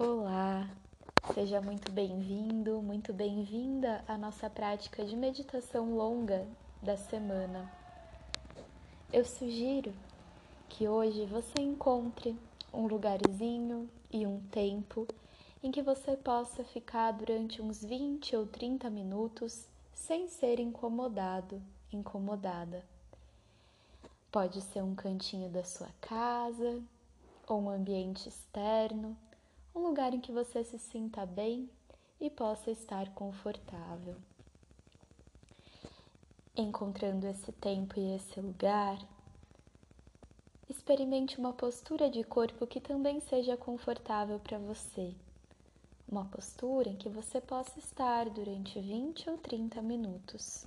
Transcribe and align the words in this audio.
Olá, 0.00 0.68
seja 1.34 1.60
muito 1.60 1.92
bem-vindo, 1.92 2.82
muito 2.82 3.12
bem-vinda 3.12 4.04
à 4.08 4.18
nossa 4.18 4.50
prática 4.50 5.04
de 5.04 5.14
meditação 5.14 5.94
longa 5.94 6.48
da 6.82 6.96
semana. 6.96 7.72
Eu 9.12 9.24
sugiro 9.24 9.94
que 10.68 10.88
hoje 10.88 11.24
você 11.26 11.60
encontre 11.60 12.36
um 12.72 12.88
lugarzinho 12.88 13.88
e 14.10 14.26
um 14.26 14.40
tempo 14.50 15.06
em 15.62 15.70
que 15.70 15.80
você 15.80 16.16
possa 16.16 16.64
ficar 16.64 17.12
durante 17.12 17.62
uns 17.62 17.80
20 17.84 18.34
ou 18.34 18.48
30 18.48 18.90
minutos 18.90 19.68
sem 19.92 20.26
ser 20.26 20.58
incomodado, 20.58 21.62
incomodada. 21.92 22.84
Pode 24.32 24.60
ser 24.60 24.82
um 24.82 24.96
cantinho 24.96 25.48
da 25.48 25.62
sua 25.62 25.90
casa 26.00 26.82
ou 27.46 27.62
um 27.62 27.70
ambiente 27.70 28.28
externo 28.28 29.16
um 29.74 29.80
lugar 29.80 30.14
em 30.14 30.20
que 30.20 30.30
você 30.30 30.62
se 30.62 30.78
sinta 30.78 31.26
bem 31.26 31.68
e 32.20 32.30
possa 32.30 32.70
estar 32.70 33.12
confortável. 33.12 34.16
Encontrando 36.56 37.26
esse 37.26 37.50
tempo 37.50 37.98
e 37.98 38.14
esse 38.14 38.40
lugar, 38.40 38.96
experimente 40.68 41.38
uma 41.38 41.52
postura 41.52 42.08
de 42.08 42.22
corpo 42.22 42.66
que 42.68 42.80
também 42.80 43.18
seja 43.18 43.56
confortável 43.56 44.38
para 44.38 44.58
você. 44.58 45.12
Uma 46.06 46.24
postura 46.26 46.90
em 46.90 46.96
que 46.96 47.08
você 47.08 47.40
possa 47.40 47.76
estar 47.80 48.30
durante 48.30 48.80
20 48.80 49.28
ou 49.30 49.38
30 49.38 49.82
minutos. 49.82 50.64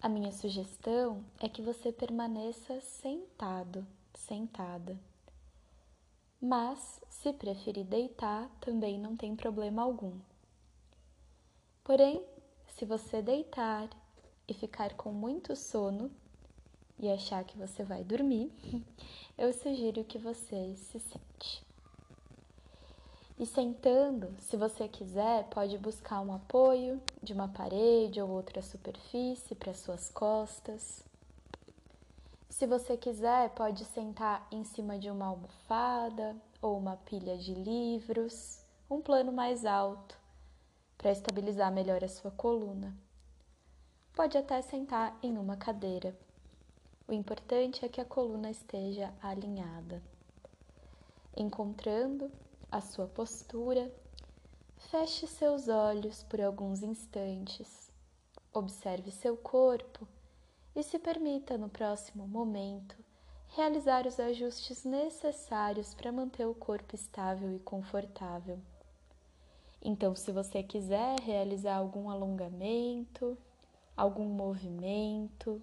A 0.00 0.08
minha 0.08 0.30
sugestão 0.30 1.24
é 1.40 1.48
que 1.48 1.60
você 1.60 1.90
permaneça 1.90 2.80
sentado, 2.80 3.84
sentada 4.14 4.96
mas 6.40 7.00
se 7.08 7.32
preferir 7.32 7.84
deitar, 7.84 8.48
também 8.60 8.98
não 8.98 9.16
tem 9.16 9.34
problema 9.34 9.82
algum. 9.82 10.18
Porém, 11.82 12.22
se 12.68 12.84
você 12.84 13.20
deitar 13.20 13.88
e 14.46 14.54
ficar 14.54 14.94
com 14.94 15.12
muito 15.12 15.56
sono 15.56 16.10
e 16.98 17.10
achar 17.10 17.44
que 17.44 17.58
você 17.58 17.82
vai 17.82 18.04
dormir, 18.04 18.52
eu 19.36 19.52
sugiro 19.52 20.04
que 20.04 20.18
você 20.18 20.76
se 20.76 21.00
sente. 21.00 21.66
E 23.38 23.46
sentando, 23.46 24.34
se 24.40 24.56
você 24.56 24.88
quiser, 24.88 25.44
pode 25.44 25.78
buscar 25.78 26.20
um 26.20 26.34
apoio 26.34 27.00
de 27.22 27.32
uma 27.32 27.48
parede 27.48 28.20
ou 28.20 28.28
outra 28.28 28.60
superfície 28.60 29.54
para 29.54 29.72
suas 29.72 30.10
costas. 30.10 31.07
Se 32.50 32.66
você 32.66 32.96
quiser, 32.96 33.50
pode 33.50 33.84
sentar 33.84 34.48
em 34.50 34.64
cima 34.64 34.98
de 34.98 35.10
uma 35.10 35.26
almofada 35.26 36.34
ou 36.62 36.78
uma 36.78 36.96
pilha 36.96 37.36
de 37.36 37.54
livros, 37.54 38.64
um 38.90 39.02
plano 39.02 39.30
mais 39.30 39.66
alto, 39.66 40.18
para 40.96 41.12
estabilizar 41.12 41.70
melhor 41.70 42.02
a 42.02 42.08
sua 42.08 42.30
coluna. 42.30 42.96
Pode 44.14 44.36
até 44.36 44.60
sentar 44.62 45.16
em 45.22 45.36
uma 45.36 45.56
cadeira. 45.56 46.18
O 47.06 47.12
importante 47.12 47.84
é 47.84 47.88
que 47.88 48.00
a 48.00 48.04
coluna 48.04 48.50
esteja 48.50 49.14
alinhada. 49.22 50.02
Encontrando 51.36 52.32
a 52.72 52.80
sua 52.80 53.06
postura, 53.06 53.94
feche 54.90 55.26
seus 55.26 55.68
olhos 55.68 56.24
por 56.24 56.40
alguns 56.40 56.82
instantes. 56.82 57.90
Observe 58.52 59.10
seu 59.10 59.36
corpo 59.36 60.08
e 60.78 60.82
se 60.84 60.96
permita 60.96 61.58
no 61.58 61.68
próximo 61.68 62.28
momento 62.28 62.96
realizar 63.48 64.06
os 64.06 64.20
ajustes 64.20 64.84
necessários 64.84 65.92
para 65.92 66.12
manter 66.12 66.46
o 66.46 66.54
corpo 66.54 66.94
estável 66.94 67.52
e 67.52 67.58
confortável. 67.58 68.60
Então, 69.82 70.14
se 70.14 70.30
você 70.30 70.62
quiser 70.62 71.18
realizar 71.20 71.74
algum 71.74 72.08
alongamento, 72.08 73.36
algum 73.96 74.26
movimento, 74.26 75.60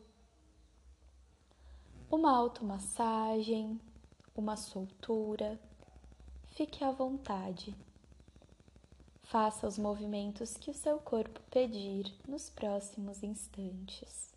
uma 2.12 2.36
automassagem, 2.36 3.80
uma 4.36 4.58
soltura, 4.58 5.58
fique 6.48 6.84
à 6.84 6.92
vontade. 6.92 7.74
Faça 9.24 9.66
os 9.66 9.78
movimentos 9.78 10.58
que 10.58 10.72
o 10.72 10.74
seu 10.74 11.00
corpo 11.00 11.40
pedir 11.50 12.14
nos 12.28 12.50
próximos 12.50 13.24
instantes. 13.24 14.34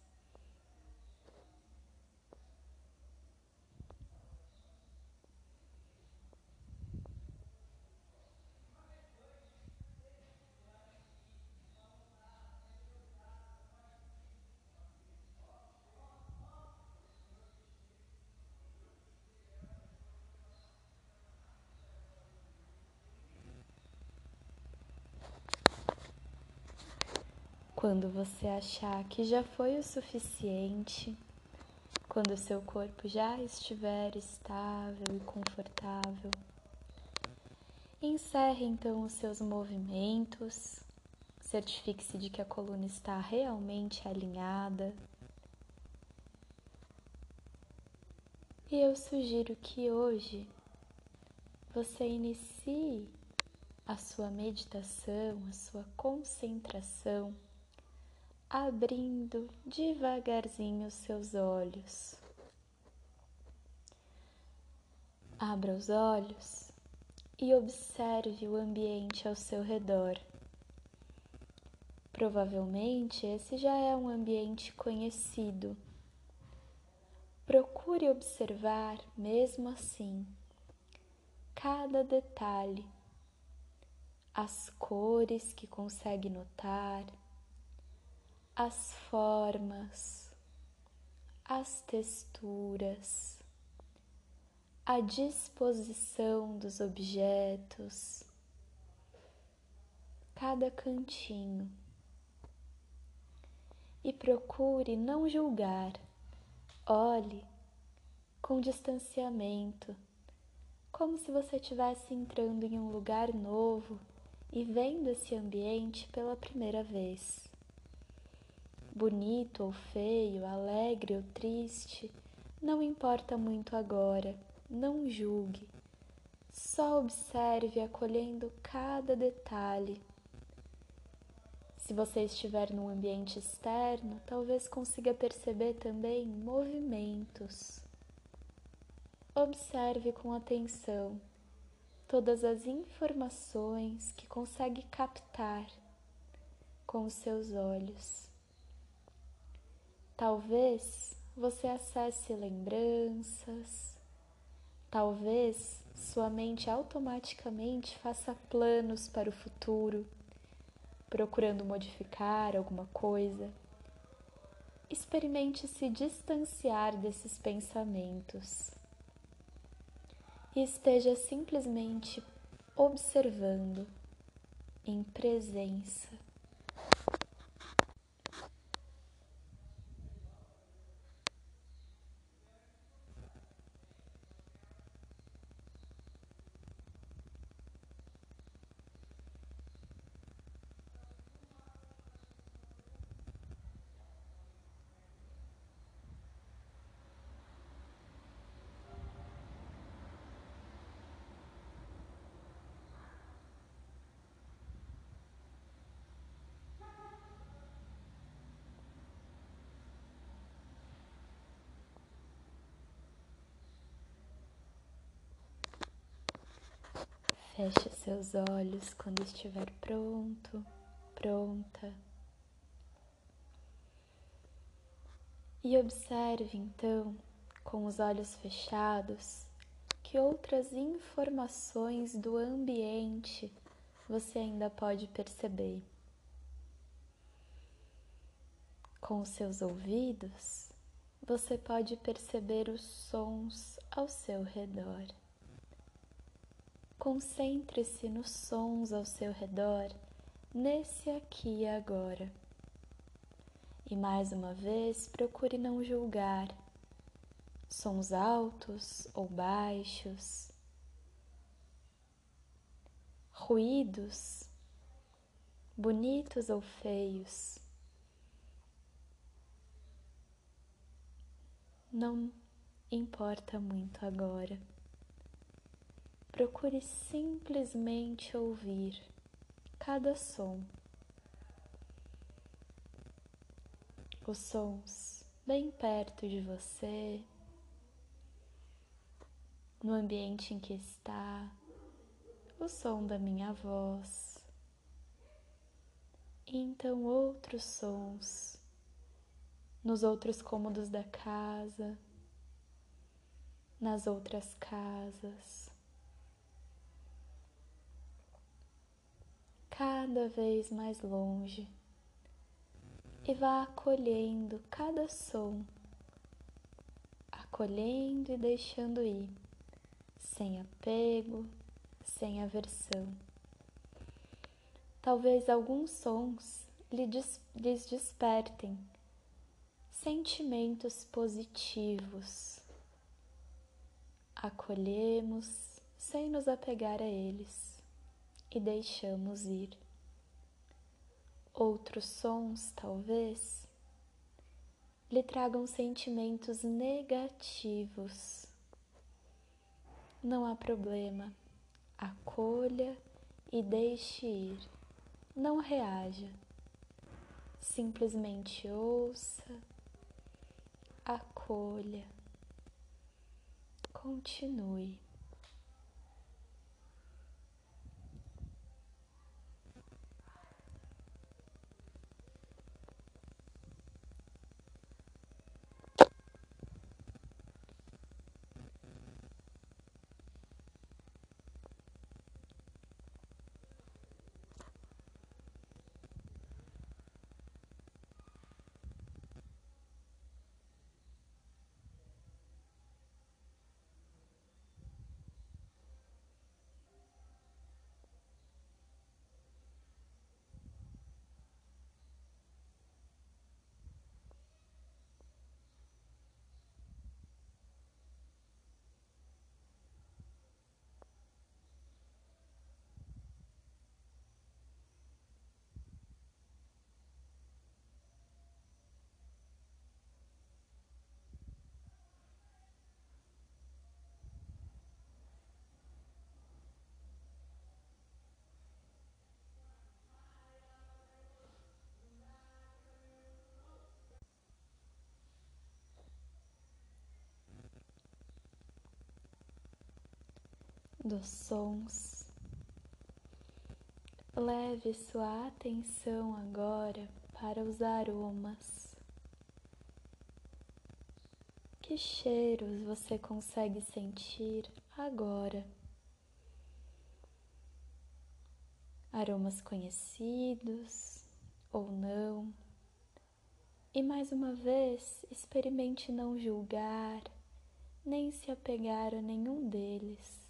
Quando 27.80 28.08
você 28.08 28.48
achar 28.48 29.04
que 29.04 29.22
já 29.22 29.44
foi 29.44 29.78
o 29.78 29.84
suficiente, 29.84 31.16
quando 32.08 32.36
seu 32.36 32.60
corpo 32.60 33.06
já 33.06 33.40
estiver 33.40 34.16
estável 34.16 35.04
e 35.14 35.20
confortável, 35.20 36.32
encerre 38.02 38.64
então 38.64 39.04
os 39.04 39.12
seus 39.12 39.40
movimentos, 39.40 40.80
certifique-se 41.40 42.18
de 42.18 42.30
que 42.30 42.42
a 42.42 42.44
coluna 42.44 42.84
está 42.84 43.20
realmente 43.20 44.08
alinhada. 44.08 44.92
E 48.72 48.74
eu 48.74 48.96
sugiro 48.96 49.54
que 49.54 49.88
hoje 49.88 50.48
você 51.72 52.08
inicie 52.08 53.08
a 53.86 53.96
sua 53.96 54.30
meditação, 54.30 55.40
a 55.48 55.52
sua 55.52 55.84
concentração 55.96 57.32
abrindo 58.50 59.46
devagarzinho 59.66 60.90
seus 60.90 61.34
olhos. 61.34 62.16
Abra 65.38 65.74
os 65.74 65.90
olhos 65.90 66.72
e 67.38 67.54
observe 67.54 68.48
o 68.48 68.56
ambiente 68.56 69.28
ao 69.28 69.36
seu 69.36 69.62
redor. 69.62 70.18
Provavelmente 72.10 73.26
esse 73.26 73.58
já 73.58 73.76
é 73.76 73.94
um 73.94 74.08
ambiente 74.08 74.72
conhecido. 74.72 75.76
Procure 77.44 78.08
observar, 78.08 78.98
mesmo 79.14 79.68
assim, 79.68 80.26
cada 81.54 82.02
detalhe, 82.02 82.86
as 84.32 84.70
cores 84.78 85.52
que 85.52 85.66
consegue 85.66 86.30
notar 86.30 87.04
as 88.60 88.92
formas, 89.08 90.32
as 91.44 91.80
texturas, 91.82 93.38
a 94.84 94.98
disposição 94.98 96.58
dos 96.58 96.80
objetos, 96.80 98.24
cada 100.34 100.72
cantinho. 100.72 101.70
E 104.02 104.12
procure 104.12 104.96
não 104.96 105.28
julgar, 105.28 105.92
olhe 106.84 107.44
com 108.42 108.60
distanciamento, 108.60 109.94
como 110.90 111.16
se 111.16 111.30
você 111.30 111.58
estivesse 111.58 112.12
entrando 112.12 112.64
em 112.64 112.76
um 112.76 112.90
lugar 112.90 113.32
novo 113.32 114.00
e 114.52 114.64
vendo 114.64 115.10
esse 115.10 115.36
ambiente 115.36 116.08
pela 116.08 116.34
primeira 116.34 116.82
vez 116.82 117.47
bonito 118.98 119.62
ou 119.62 119.72
feio, 119.72 120.44
alegre 120.44 121.14
ou 121.14 121.22
triste, 121.32 122.10
não 122.60 122.82
importa 122.82 123.38
muito 123.38 123.76
agora, 123.76 124.36
não 124.68 125.08
julgue. 125.08 125.68
Só 126.50 126.98
observe 126.98 127.80
acolhendo 127.80 128.52
cada 128.60 129.14
detalhe. 129.14 130.02
Se 131.76 131.94
você 131.94 132.24
estiver 132.24 132.72
num 132.72 132.88
ambiente 132.88 133.38
externo, 133.38 134.20
talvez 134.26 134.66
consiga 134.66 135.14
perceber 135.14 135.74
também 135.74 136.26
movimentos. 136.26 137.80
Observe 139.32 140.10
com 140.10 140.32
atenção 140.32 141.20
todas 142.08 142.42
as 142.42 142.66
informações 142.66 144.12
que 144.16 144.26
consegue 144.26 144.82
captar 144.90 145.66
com 146.84 147.04
os 147.04 147.12
seus 147.12 147.52
olhos. 147.52 148.27
Talvez 150.18 151.16
você 151.36 151.68
acesse 151.68 152.32
lembranças, 152.32 153.96
talvez 154.90 155.80
sua 155.94 156.28
mente 156.28 156.68
automaticamente 156.68 157.96
faça 158.00 158.34
planos 158.50 159.06
para 159.08 159.28
o 159.28 159.32
futuro, 159.32 160.04
procurando 161.08 161.64
modificar 161.64 162.56
alguma 162.56 162.86
coisa. 162.92 163.48
Experimente 164.90 165.68
se 165.68 165.88
distanciar 165.88 166.96
desses 166.96 167.38
pensamentos 167.38 168.72
e 170.56 170.64
esteja 170.64 171.14
simplesmente 171.14 172.20
observando 172.74 173.86
em 174.84 175.04
presença. 175.04 176.08
Feche 217.58 217.90
seus 217.90 218.36
olhos 218.36 218.94
quando 218.94 219.20
estiver 219.24 219.68
pronto, 219.80 220.64
pronta. 221.12 221.92
E 225.64 225.76
observe 225.76 226.56
então, 226.56 227.16
com 227.64 227.84
os 227.84 227.98
olhos 227.98 228.36
fechados, 228.36 229.44
que 230.04 230.16
outras 230.16 230.72
informações 230.72 232.14
do 232.14 232.36
ambiente 232.36 233.52
você 234.08 234.38
ainda 234.38 234.70
pode 234.70 235.08
perceber. 235.08 235.82
Com 239.00 239.22
os 239.22 239.30
seus 239.30 239.62
ouvidos, 239.62 240.70
você 241.26 241.58
pode 241.58 241.96
perceber 241.96 242.68
os 242.68 242.82
sons 242.82 243.80
ao 243.90 244.06
seu 244.06 244.44
redor. 244.44 245.08
Concentre-se 246.98 248.08
nos 248.08 248.28
sons 248.28 248.92
ao 248.92 249.04
seu 249.04 249.30
redor, 249.30 249.88
nesse 250.52 251.08
aqui 251.10 251.60
e 251.60 251.66
agora. 251.68 252.28
E 253.88 253.94
mais 253.94 254.32
uma 254.32 254.52
vez, 254.52 255.06
procure 255.06 255.56
não 255.56 255.82
julgar 255.84 256.48
sons 257.68 258.12
altos 258.12 259.06
ou 259.14 259.28
baixos, 259.28 260.50
ruídos, 263.30 264.42
bonitos 265.76 266.50
ou 266.50 266.60
feios. 266.60 267.60
Não 271.92 272.32
importa 272.90 273.60
muito 273.60 274.04
agora. 274.04 274.58
Procure 276.38 276.80
simplesmente 276.80 278.36
ouvir 278.36 279.02
cada 279.76 280.14
som. 280.14 280.62
Os 284.24 284.38
sons 284.38 285.24
bem 285.44 285.72
perto 285.72 286.28
de 286.28 286.40
você, 286.40 287.24
no 289.82 289.92
ambiente 289.92 290.54
em 290.54 290.60
que 290.60 290.74
está, 290.74 291.52
o 292.60 292.68
som 292.68 293.04
da 293.04 293.18
minha 293.18 293.52
voz, 293.52 294.38
e 296.46 296.56
então 296.56 297.02
outros 297.02 297.64
sons 297.64 298.62
nos 299.82 300.04
outros 300.04 300.40
cômodos 300.40 300.88
da 300.88 301.02
casa, 301.02 301.98
nas 303.80 304.06
outras 304.06 304.54
casas. 304.60 305.76
Cada 309.78 310.28
vez 310.30 310.72
mais 310.72 311.00
longe 311.02 311.68
e 313.24 313.32
vá 313.32 313.62
acolhendo 313.62 314.60
cada 314.68 315.08
som, 315.08 315.64
acolhendo 317.30 318.32
e 318.32 318.36
deixando 318.36 319.00
ir, 319.00 319.30
sem 320.18 320.60
apego, 320.60 321.46
sem 322.02 322.42
aversão. 322.42 323.06
Talvez 325.00 325.48
alguns 325.48 325.92
sons 325.92 326.66
lhes 326.90 327.86
despertem 327.86 328.76
sentimentos 329.92 331.04
positivos. 331.04 332.58
Acolhemos 334.34 335.80
sem 335.96 336.28
nos 336.28 336.48
apegar 336.48 337.00
a 337.00 337.06
eles 337.06 337.67
e 338.50 338.58
deixamos 338.58 339.46
ir. 339.46 339.70
Outros 341.52 342.04
sons, 342.06 342.72
talvez, 342.76 343.66
lhe 345.10 345.22
tragam 345.22 345.66
sentimentos 345.66 346.62
negativos. 346.62 348.46
Não 350.22 350.44
há 350.46 350.54
problema, 350.54 351.34
acolha 351.96 352.96
e 353.52 353.62
deixe 353.62 354.26
ir. 354.26 354.60
Não 355.34 355.58
reaja, 355.58 356.30
simplesmente 357.60 358.68
ouça, 358.68 359.44
acolha, 361.04 362.04
continue. 363.92 364.98
dos 441.08 441.26
sons. 441.26 442.26
Leve 444.36 444.92
sua 444.92 445.46
atenção 445.46 446.36
agora 446.36 447.08
para 447.32 447.62
os 447.62 447.80
aromas. 447.80 448.94
Que 451.80 451.96
cheiros 451.96 452.82
você 452.82 453.18
consegue 453.18 453.80
sentir 453.80 454.70
agora? 454.98 455.66
Aromas 459.10 459.62
conhecidos 459.62 461.24
ou 461.72 461.90
não? 461.90 462.52
E 463.94 464.02
mais 464.02 464.30
uma 464.30 464.52
vez, 464.52 465.24
experimente 465.30 466.12
não 466.12 466.38
julgar, 466.38 467.22
nem 468.04 468.30
se 468.30 468.50
apegar 468.50 469.14
a 469.14 469.22
nenhum 469.22 469.68
deles. 469.68 470.47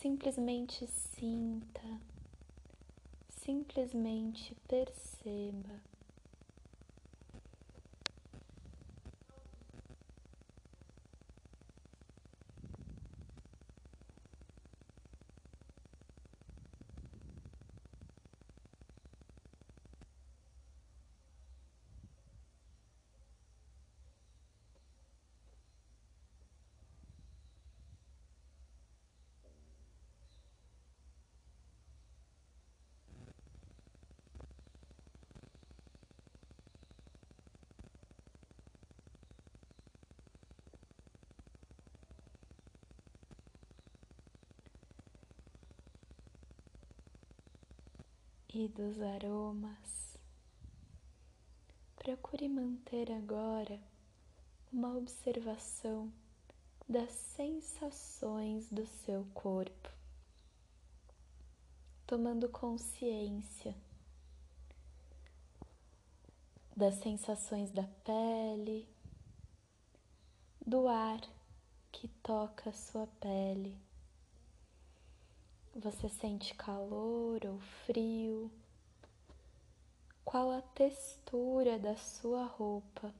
Simplesmente 0.00 0.86
sinta, 0.86 2.00
simplesmente 3.28 4.56
perceba. 4.66 5.89
E 48.52 48.66
dos 48.68 49.00
aromas. 49.00 50.18
Procure 51.96 52.48
manter 52.48 53.10
agora 53.12 53.80
uma 54.72 54.96
observação 54.96 56.12
das 56.88 57.10
sensações 57.12 58.68
do 58.68 58.86
seu 58.86 59.24
corpo, 59.34 59.90
tomando 62.06 62.48
consciência 62.48 63.76
das 66.76 66.94
sensações 66.96 67.70
da 67.70 67.84
pele, 68.04 68.88
do 70.66 70.88
ar 70.88 71.20
que 71.92 72.08
toca 72.22 72.70
a 72.70 72.72
sua 72.72 73.06
pele 73.20 73.76
você 75.74 76.08
sente 76.08 76.54
calor 76.54 77.40
ou 77.44 77.58
frio? 77.84 78.50
Qual 80.24 80.50
a 80.50 80.60
textura 80.60 81.78
da 81.78 81.96
sua 81.96 82.44
roupa? 82.44 83.14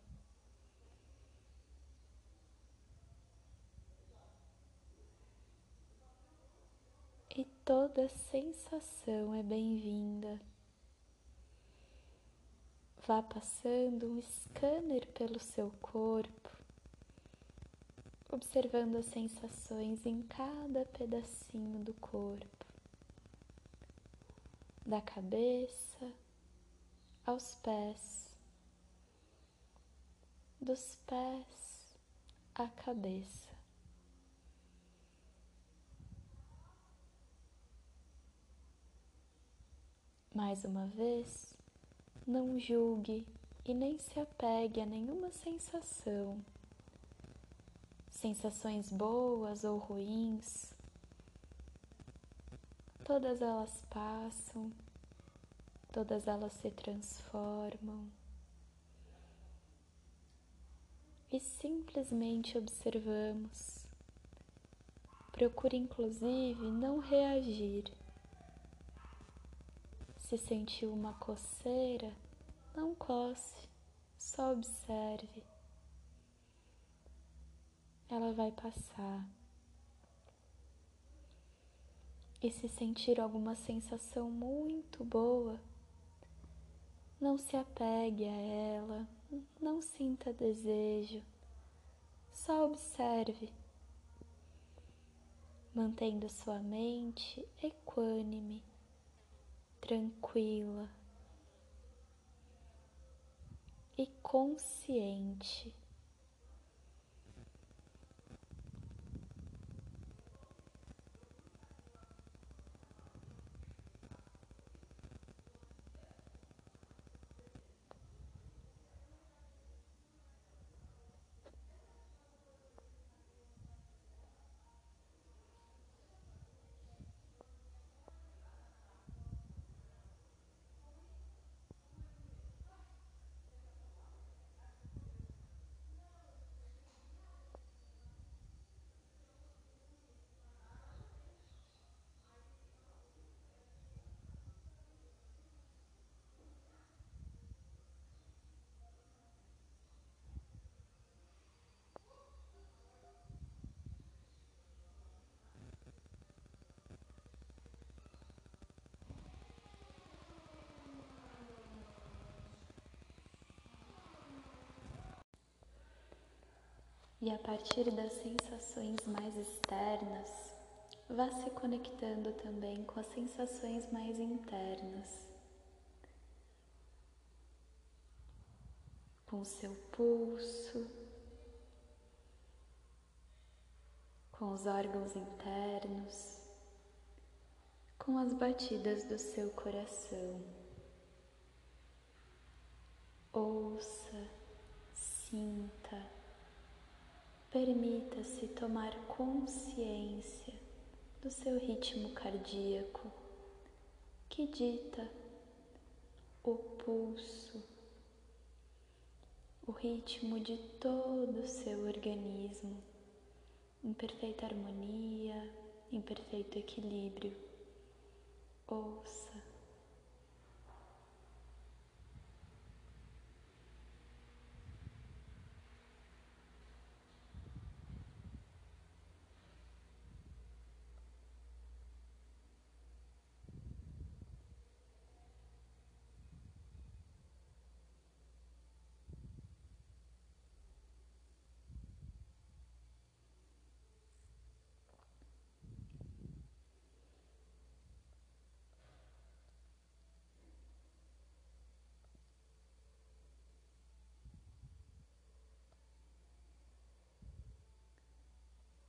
E 7.36 7.44
toda 7.64 8.08
sensação 8.08 9.34
é 9.34 9.42
bem-vinda. 9.42 10.40
Vá 13.06 13.22
passando 13.22 14.06
um 14.06 14.20
scanner 14.20 15.06
pelo 15.08 15.38
seu 15.40 15.70
corpo 15.80 16.59
observando 18.32 18.96
as 18.96 19.06
sensações 19.06 20.06
em 20.06 20.22
cada 20.22 20.84
pedacinho 20.86 21.82
do 21.82 21.92
corpo, 21.94 22.66
da 24.86 25.00
cabeça 25.00 26.12
aos 27.26 27.56
pés, 27.56 28.28
dos 30.60 30.96
pés 31.06 31.98
à 32.54 32.68
cabeça. 32.68 33.50
Mais 40.32 40.64
uma 40.64 40.86
vez, 40.86 41.52
não 42.24 42.58
julgue 42.58 43.26
e 43.64 43.74
nem 43.74 43.98
se 43.98 44.20
apegue 44.20 44.80
a 44.80 44.86
nenhuma 44.86 45.30
sensação 45.32 46.40
sensações 48.20 48.92
boas 48.92 49.64
ou 49.64 49.78
ruins, 49.78 50.74
todas 53.02 53.40
elas 53.40 53.82
passam, 53.88 54.70
todas 55.90 56.28
elas 56.28 56.52
se 56.52 56.70
transformam. 56.70 58.10
E 61.32 61.40
simplesmente 61.40 62.58
observamos. 62.58 63.86
Procure 65.32 65.78
inclusive 65.78 66.70
não 66.72 66.98
reagir. 66.98 67.90
Se 70.18 70.36
sentiu 70.36 70.92
uma 70.92 71.14
coceira, 71.14 72.12
não 72.74 72.94
coce, 72.94 73.66
só 74.18 74.52
observe 74.52 75.42
ela 78.14 78.32
vai 78.32 78.50
passar. 78.50 79.28
E 82.42 82.50
se 82.50 82.68
sentir 82.68 83.20
alguma 83.20 83.54
sensação 83.54 84.30
muito 84.30 85.04
boa, 85.04 85.60
não 87.20 87.36
se 87.36 87.54
apegue 87.56 88.24
a 88.24 88.34
ela, 88.34 89.08
não 89.60 89.82
sinta 89.82 90.32
desejo, 90.32 91.22
só 92.32 92.64
observe, 92.64 93.52
mantendo 95.74 96.28
sua 96.30 96.58
mente 96.58 97.46
equânime, 97.62 98.62
tranquila 99.80 100.88
e 103.98 104.06
consciente. 104.22 105.79
E 167.22 167.30
a 167.30 167.38
partir 167.38 167.90
das 167.90 168.14
sensações 168.14 169.06
mais 169.06 169.36
externas, 169.36 170.54
vá 171.06 171.30
se 171.30 171.50
conectando 171.50 172.32
também 172.32 172.82
com 172.84 172.98
as 172.98 173.06
sensações 173.08 173.92
mais 173.92 174.18
internas. 174.18 175.28
Com 179.26 179.42
o 179.42 179.44
seu 179.44 179.74
pulso, 179.92 180.90
com 184.32 184.52
os 184.52 184.64
órgãos 184.64 185.14
internos, 185.14 186.40
com 187.98 188.16
as 188.16 188.32
batidas 188.32 189.04
do 189.04 189.18
seu 189.18 189.50
coração. 189.50 190.42
Ouça, 193.30 194.26
sinta 194.94 196.19
Permita-se 197.50 198.46
tomar 198.46 198.94
consciência 199.08 200.54
do 201.20 201.28
seu 201.32 201.58
ritmo 201.58 202.10
cardíaco, 202.10 203.10
que 204.28 204.46
dita 204.46 205.10
o 206.44 206.54
pulso, 206.54 207.60
o 209.66 209.72
ritmo 209.72 210.38
de 210.38 210.56
todo 210.78 211.40
o 211.40 211.48
seu 211.48 211.86
organismo 211.86 212.80
em 213.82 213.92
perfeita 213.94 214.46
harmonia, 214.46 215.50
em 215.90 216.00
perfeito 216.00 216.56
equilíbrio. 216.56 217.34
Ouça. 218.68 219.49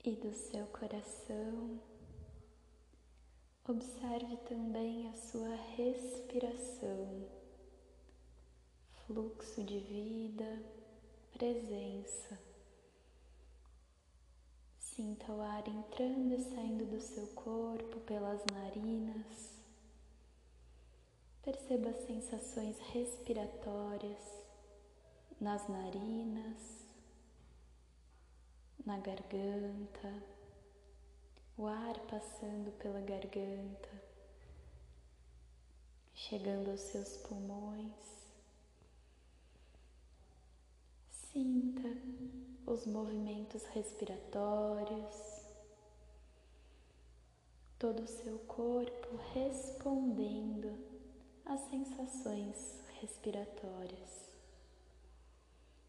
E 0.03 0.15
do 0.15 0.33
seu 0.33 0.65
coração. 0.67 1.79
Observe 3.67 4.35
também 4.49 5.07
a 5.07 5.13
sua 5.13 5.55
respiração, 5.75 7.27
fluxo 9.05 9.63
de 9.63 9.79
vida, 9.79 10.63
presença. 11.31 12.39
Sinta 14.79 15.31
o 15.31 15.41
ar 15.41 15.67
entrando 15.67 16.33
e 16.33 16.41
saindo 16.41 16.85
do 16.85 16.99
seu 16.99 17.27
corpo 17.27 17.99
pelas 18.01 18.43
narinas. 18.51 19.61
Perceba 21.43 21.89
as 21.89 22.05
sensações 22.05 22.77
respiratórias 22.79 24.19
nas 25.39 25.67
narinas 25.69 26.80
na 28.85 28.97
garganta, 28.97 30.23
o 31.57 31.67
ar 31.67 31.99
passando 32.07 32.71
pela 32.79 32.99
garganta, 33.01 33.89
chegando 36.13 36.71
aos 36.71 36.81
seus 36.81 37.17
pulmões. 37.17 37.93
Sinta 41.09 41.89
os 42.65 42.85
movimentos 42.85 43.63
respiratórios, 43.67 45.45
todo 47.77 48.03
o 48.03 48.07
seu 48.07 48.39
corpo 48.39 49.15
respondendo 49.33 50.77
às 51.45 51.59
sensações 51.69 52.81
respiratórias, 52.99 54.29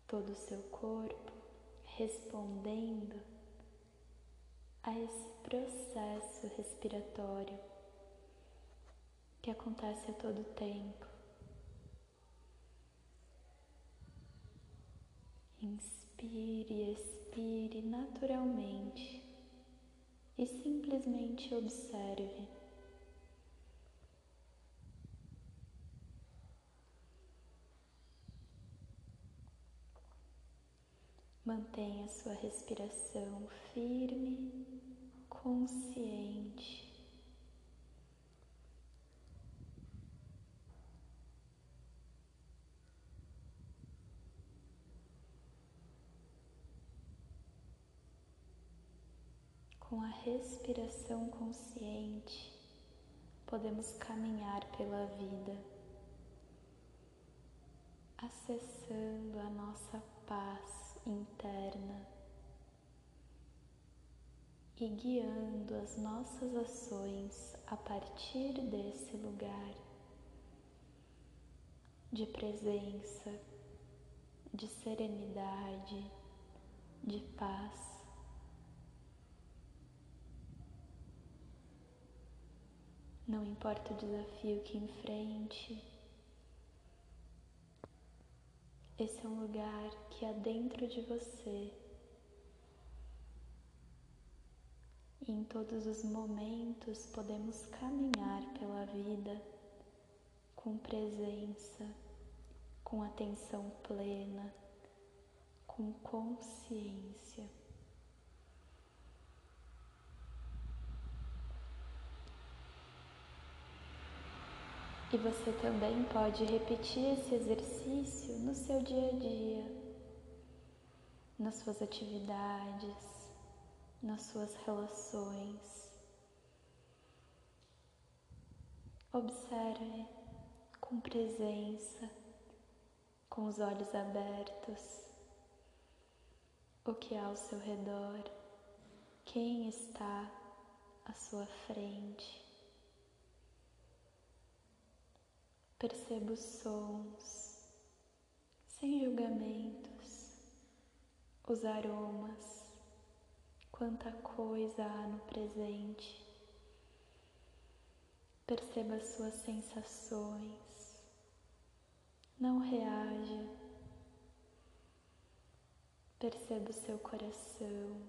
todo 0.06 0.30
o 0.30 0.36
seu 0.36 0.62
corpo 0.64 1.41
respondendo 1.96 3.20
a 4.82 4.98
esse 4.98 5.28
processo 5.42 6.50
respiratório 6.56 7.58
que 9.40 9.50
acontece 9.50 10.10
a 10.10 10.14
todo 10.14 10.44
tempo. 10.54 11.06
Inspire 15.60 16.02
expire 16.92 17.82
naturalmente 17.82 19.22
e 20.36 20.46
simplesmente 20.46 21.54
observe. 21.54 22.61
Mantenha 31.44 32.06
sua 32.06 32.34
respiração 32.34 33.48
firme, 33.74 34.64
consciente. 35.28 37.04
Com 49.80 50.00
a 50.00 50.06
respiração 50.06 51.28
consciente, 51.30 52.56
podemos 53.46 53.90
caminhar 53.98 54.64
pela 54.76 55.06
vida, 55.06 55.58
acessando 58.16 59.40
a 59.40 59.50
nossa 59.50 60.00
paz 60.24 60.91
interna 61.06 62.06
e 64.78 64.88
guiando 64.88 65.74
as 65.76 65.96
nossas 65.96 66.56
ações 66.56 67.56
a 67.66 67.76
partir 67.76 68.60
desse 68.62 69.16
lugar 69.16 69.74
de 72.12 72.26
presença, 72.26 73.32
de 74.52 74.66
serenidade, 74.66 76.10
de 77.02 77.20
paz. 77.36 77.80
Não 83.26 83.44
importa 83.44 83.94
o 83.94 83.96
desafio 83.96 84.60
que 84.62 84.76
enfrente, 84.76 85.82
Esse 89.02 89.26
é 89.26 89.28
um 89.28 89.40
lugar 89.40 89.90
que 90.10 90.24
há 90.24 90.30
dentro 90.30 90.86
de 90.86 91.00
você. 91.00 91.72
E 95.26 95.32
em 95.32 95.42
todos 95.42 95.86
os 95.88 96.04
momentos 96.04 97.04
podemos 97.06 97.66
caminhar 97.80 98.42
pela 98.56 98.86
vida 98.86 99.42
com 100.54 100.78
presença, 100.78 101.84
com 102.84 103.02
atenção 103.02 103.72
plena, 103.82 104.54
com 105.66 105.92
consciência. 105.94 107.50
E 115.12 115.16
você 115.18 115.52
também 115.60 116.04
pode 116.04 116.42
repetir 116.42 117.18
esse 117.18 117.34
exercício 117.34 118.38
no 118.38 118.54
seu 118.54 118.82
dia 118.82 119.08
a 119.08 119.18
dia, 119.18 119.64
nas 121.38 121.56
suas 121.56 121.82
atividades, 121.82 123.30
nas 124.02 124.22
suas 124.22 124.54
relações. 124.64 125.92
Observe 129.12 130.06
com 130.80 130.98
presença, 130.98 132.10
com 133.28 133.44
os 133.44 133.58
olhos 133.58 133.94
abertos, 133.94 135.02
o 136.86 136.94
que 136.94 137.14
há 137.14 137.26
ao 137.26 137.36
seu 137.36 137.58
redor, 137.58 138.24
quem 139.26 139.68
está 139.68 140.30
à 141.04 141.12
sua 141.12 141.44
frente. 141.66 142.41
Perceba 145.82 146.32
os 146.32 146.38
sons, 146.38 147.66
sem 148.68 149.04
julgamentos, 149.04 150.38
os 151.48 151.64
aromas, 151.64 152.64
quanta 153.72 154.12
coisa 154.12 154.84
há 154.84 155.08
no 155.08 155.18
presente. 155.22 156.24
Perceba 158.46 158.94
as 158.94 159.08
suas 159.08 159.34
sensações, 159.34 160.96
não 162.38 162.60
reaja. 162.60 163.48
Perceba 166.20 166.70
o 166.70 166.74
seu 166.74 166.96
coração. 167.00 168.00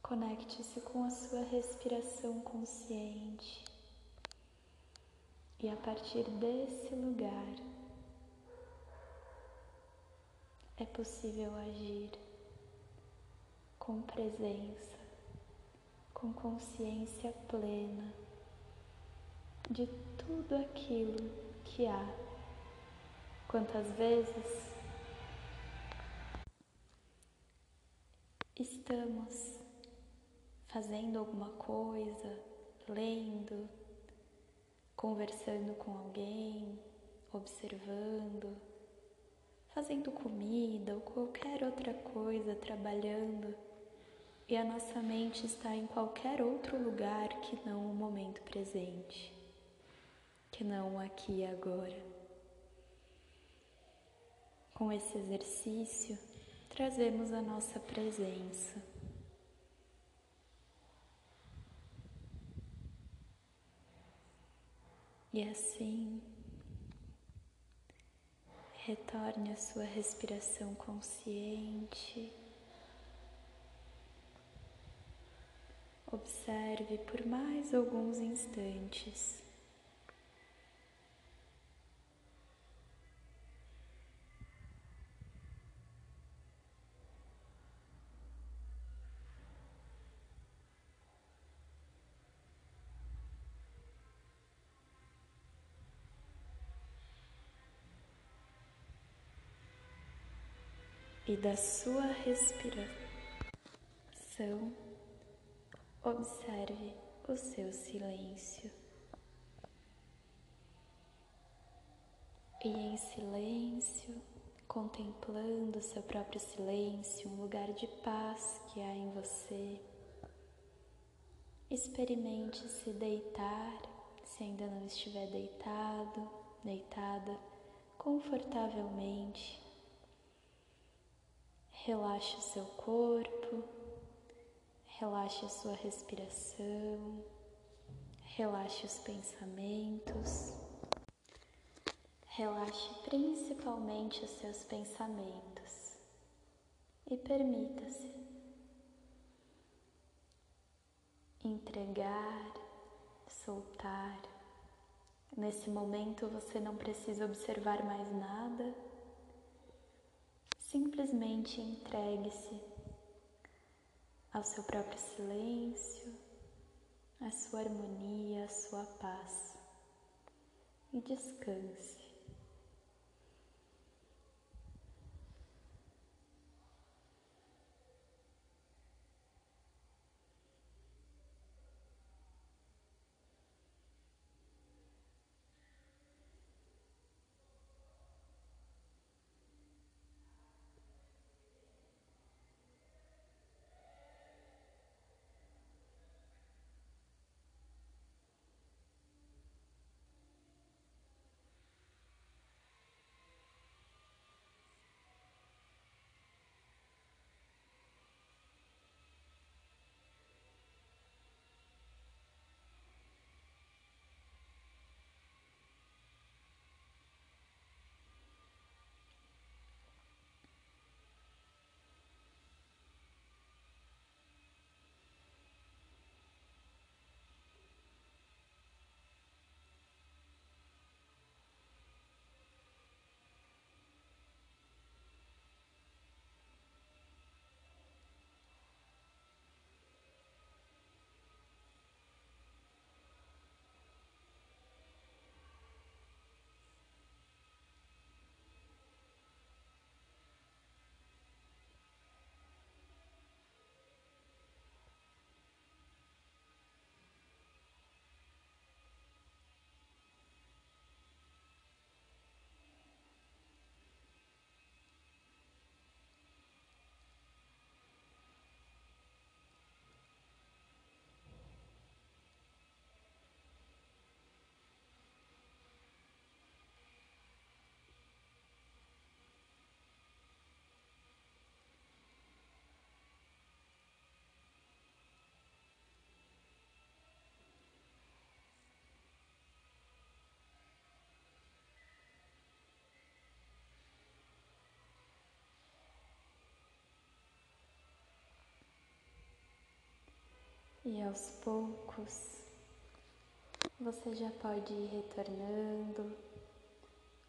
Conecte-se 0.00 0.80
com 0.80 1.04
a 1.04 1.10
sua 1.10 1.42
respiração 1.42 2.40
consciente. 2.40 3.67
E 5.60 5.68
a 5.68 5.76
partir 5.76 6.22
desse 6.22 6.94
lugar 6.94 7.54
é 10.76 10.84
possível 10.84 11.52
agir 11.56 12.12
com 13.76 14.00
presença, 14.02 14.96
com 16.14 16.32
consciência 16.32 17.32
plena 17.48 18.14
de 19.68 19.88
tudo 20.16 20.54
aquilo 20.54 21.28
que 21.64 21.86
há. 21.88 22.06
Quantas 23.48 23.90
vezes 23.96 24.70
estamos 28.56 29.58
fazendo 30.68 31.18
alguma 31.18 31.48
coisa, 31.50 32.38
lendo, 32.88 33.68
conversando 34.98 35.76
com 35.76 35.96
alguém, 35.96 36.76
observando, 37.32 38.56
fazendo 39.72 40.10
comida 40.10 40.92
ou 40.92 41.00
qualquer 41.00 41.62
outra 41.62 41.94
coisa, 41.94 42.56
trabalhando, 42.56 43.54
e 44.48 44.56
a 44.56 44.64
nossa 44.64 45.00
mente 45.00 45.46
está 45.46 45.72
em 45.76 45.86
qualquer 45.86 46.42
outro 46.42 46.76
lugar 46.82 47.28
que 47.42 47.56
não 47.64 47.88
o 47.88 47.94
momento 47.94 48.42
presente, 48.42 49.32
que 50.50 50.64
não 50.64 50.98
aqui 50.98 51.42
e 51.42 51.46
agora. 51.46 52.04
Com 54.74 54.90
esse 54.90 55.16
exercício, 55.16 56.18
trazemos 56.70 57.32
a 57.32 57.40
nossa 57.40 57.78
presença. 57.78 58.82
E 65.32 65.46
assim, 65.46 66.22
retorne 68.86 69.52
à 69.52 69.56
sua 69.56 69.84
respiração 69.84 70.74
consciente. 70.74 72.32
Observe 76.10 76.96
por 76.98 77.26
mais 77.26 77.74
alguns 77.74 78.16
instantes. 78.18 79.47
E 101.28 101.36
da 101.36 101.54
sua 101.54 102.06
respiração, 102.06 102.88
observe 106.02 106.94
o 107.28 107.36
seu 107.36 107.70
silêncio. 107.70 108.70
E 112.64 112.68
em 112.68 112.96
silêncio, 112.96 114.22
contemplando 114.66 115.78
o 115.78 115.82
seu 115.82 116.02
próprio 116.02 116.40
silêncio, 116.40 117.28
um 117.30 117.42
lugar 117.42 117.74
de 117.74 117.86
paz 118.02 118.62
que 118.72 118.80
há 118.80 118.94
em 118.94 119.10
você, 119.10 119.78
experimente 121.70 122.66
se 122.70 122.90
deitar, 122.94 123.82
se 124.24 124.44
ainda 124.44 124.66
não 124.66 124.86
estiver 124.86 125.26
deitado, 125.26 126.26
deitada, 126.64 127.38
confortavelmente 127.98 129.67
Relaxe 131.88 132.36
o 132.36 132.42
seu 132.42 132.66
corpo, 132.66 133.64
relaxe 134.98 135.46
a 135.46 135.48
sua 135.48 135.72
respiração, 135.72 137.24
relaxe 138.36 138.84
os 138.84 138.98
pensamentos, 138.98 140.52
relaxe 142.26 142.92
principalmente 143.06 144.22
os 144.22 144.30
seus 144.32 144.62
pensamentos. 144.64 145.96
E 147.10 147.16
permita-se 147.16 148.14
entregar, 151.42 152.52
soltar. 153.26 154.20
Nesse 155.34 155.70
momento 155.70 156.28
você 156.28 156.60
não 156.60 156.76
precisa 156.76 157.24
observar 157.24 157.82
mais 157.82 158.12
nada 158.12 158.87
Simplesmente 160.98 161.60
entregue-se 161.60 162.60
ao 164.32 164.42
seu 164.42 164.64
próprio 164.64 164.98
silêncio, 164.98 166.12
à 167.20 167.30
sua 167.30 167.60
harmonia, 167.60 168.44
à 168.44 168.48
sua 168.48 168.84
paz 168.98 169.56
e 170.92 171.00
descanse. 171.00 172.07
E 300.90 301.02
aos 301.02 301.32
poucos 301.44 302.38
você 303.78 304.14
já 304.14 304.30
pode 304.40 304.72
ir 304.72 304.86
retornando, 304.86 306.16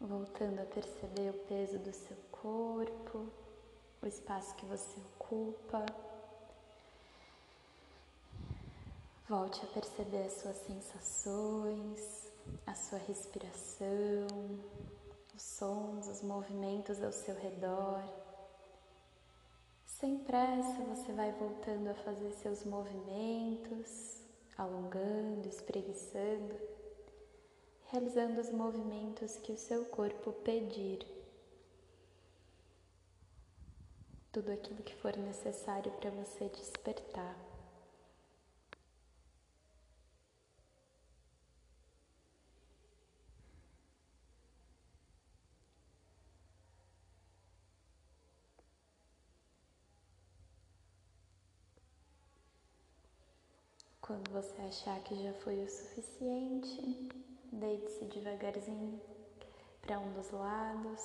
voltando 0.00 0.60
a 0.60 0.64
perceber 0.64 1.28
o 1.28 1.46
peso 1.46 1.78
do 1.78 1.92
seu 1.92 2.16
corpo, 2.32 3.26
o 4.00 4.06
espaço 4.06 4.54
que 4.54 4.64
você 4.64 4.98
ocupa. 5.14 5.84
Volte 9.28 9.62
a 9.62 9.68
perceber 9.74 10.22
as 10.22 10.40
suas 10.40 10.56
sensações, 10.56 12.32
a 12.66 12.74
sua 12.74 12.98
respiração, 13.00 14.26
os 15.34 15.42
sons, 15.42 16.08
os 16.08 16.22
movimentos 16.22 17.02
ao 17.02 17.12
seu 17.12 17.34
redor. 17.34 18.19
Sem 20.00 20.16
pressa, 20.16 20.82
você 20.88 21.12
vai 21.12 21.30
voltando 21.32 21.88
a 21.88 21.94
fazer 21.94 22.32
seus 22.32 22.64
movimentos, 22.64 24.22
alongando, 24.56 25.46
espreguiçando, 25.46 26.58
realizando 27.90 28.40
os 28.40 28.50
movimentos 28.50 29.36
que 29.36 29.52
o 29.52 29.58
seu 29.58 29.84
corpo 29.84 30.32
pedir. 30.32 31.06
Tudo 34.32 34.50
aquilo 34.50 34.82
que 34.82 34.94
for 34.94 35.14
necessário 35.18 35.92
para 35.92 36.08
você 36.08 36.48
despertar. 36.48 37.49
Quando 54.10 54.28
você 54.32 54.60
achar 54.62 55.00
que 55.04 55.14
já 55.22 55.32
foi 55.34 55.62
o 55.62 55.70
suficiente, 55.70 57.08
deite-se 57.52 58.06
devagarzinho 58.06 59.00
para 59.80 60.00
um 60.00 60.12
dos 60.14 60.28
lados 60.32 61.00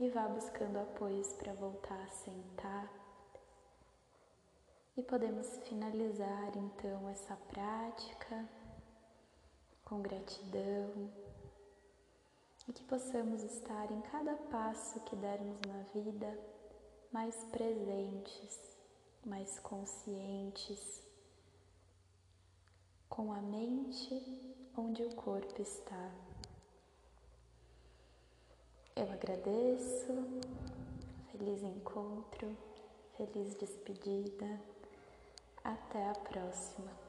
e 0.00 0.10
vá 0.10 0.26
buscando 0.26 0.80
apoios 0.80 1.32
para 1.34 1.52
voltar 1.52 2.00
a 2.00 2.08
sentar. 2.08 2.92
E 4.96 5.04
podemos 5.04 5.46
finalizar 5.68 6.50
então 6.56 7.08
essa 7.10 7.36
prática 7.36 8.44
com 9.84 10.02
gratidão 10.02 11.12
e 12.66 12.72
que 12.72 12.82
possamos 12.86 13.44
estar 13.44 13.88
em 13.92 14.00
cada 14.00 14.34
passo 14.34 14.98
que 15.02 15.14
dermos 15.14 15.60
na 15.68 15.84
vida 15.94 16.36
mais 17.12 17.36
presentes, 17.52 18.58
mais 19.24 19.60
conscientes 19.60 21.11
com 23.14 23.30
a 23.30 23.42
mente 23.42 24.22
onde 24.74 25.02
o 25.02 25.14
corpo 25.14 25.60
está. 25.60 26.10
Eu 28.96 29.12
agradeço, 29.12 30.40
feliz 31.30 31.62
encontro, 31.62 32.56
feliz 33.18 33.54
despedida, 33.56 34.58
até 35.62 36.08
a 36.08 36.14
próxima. 36.14 37.01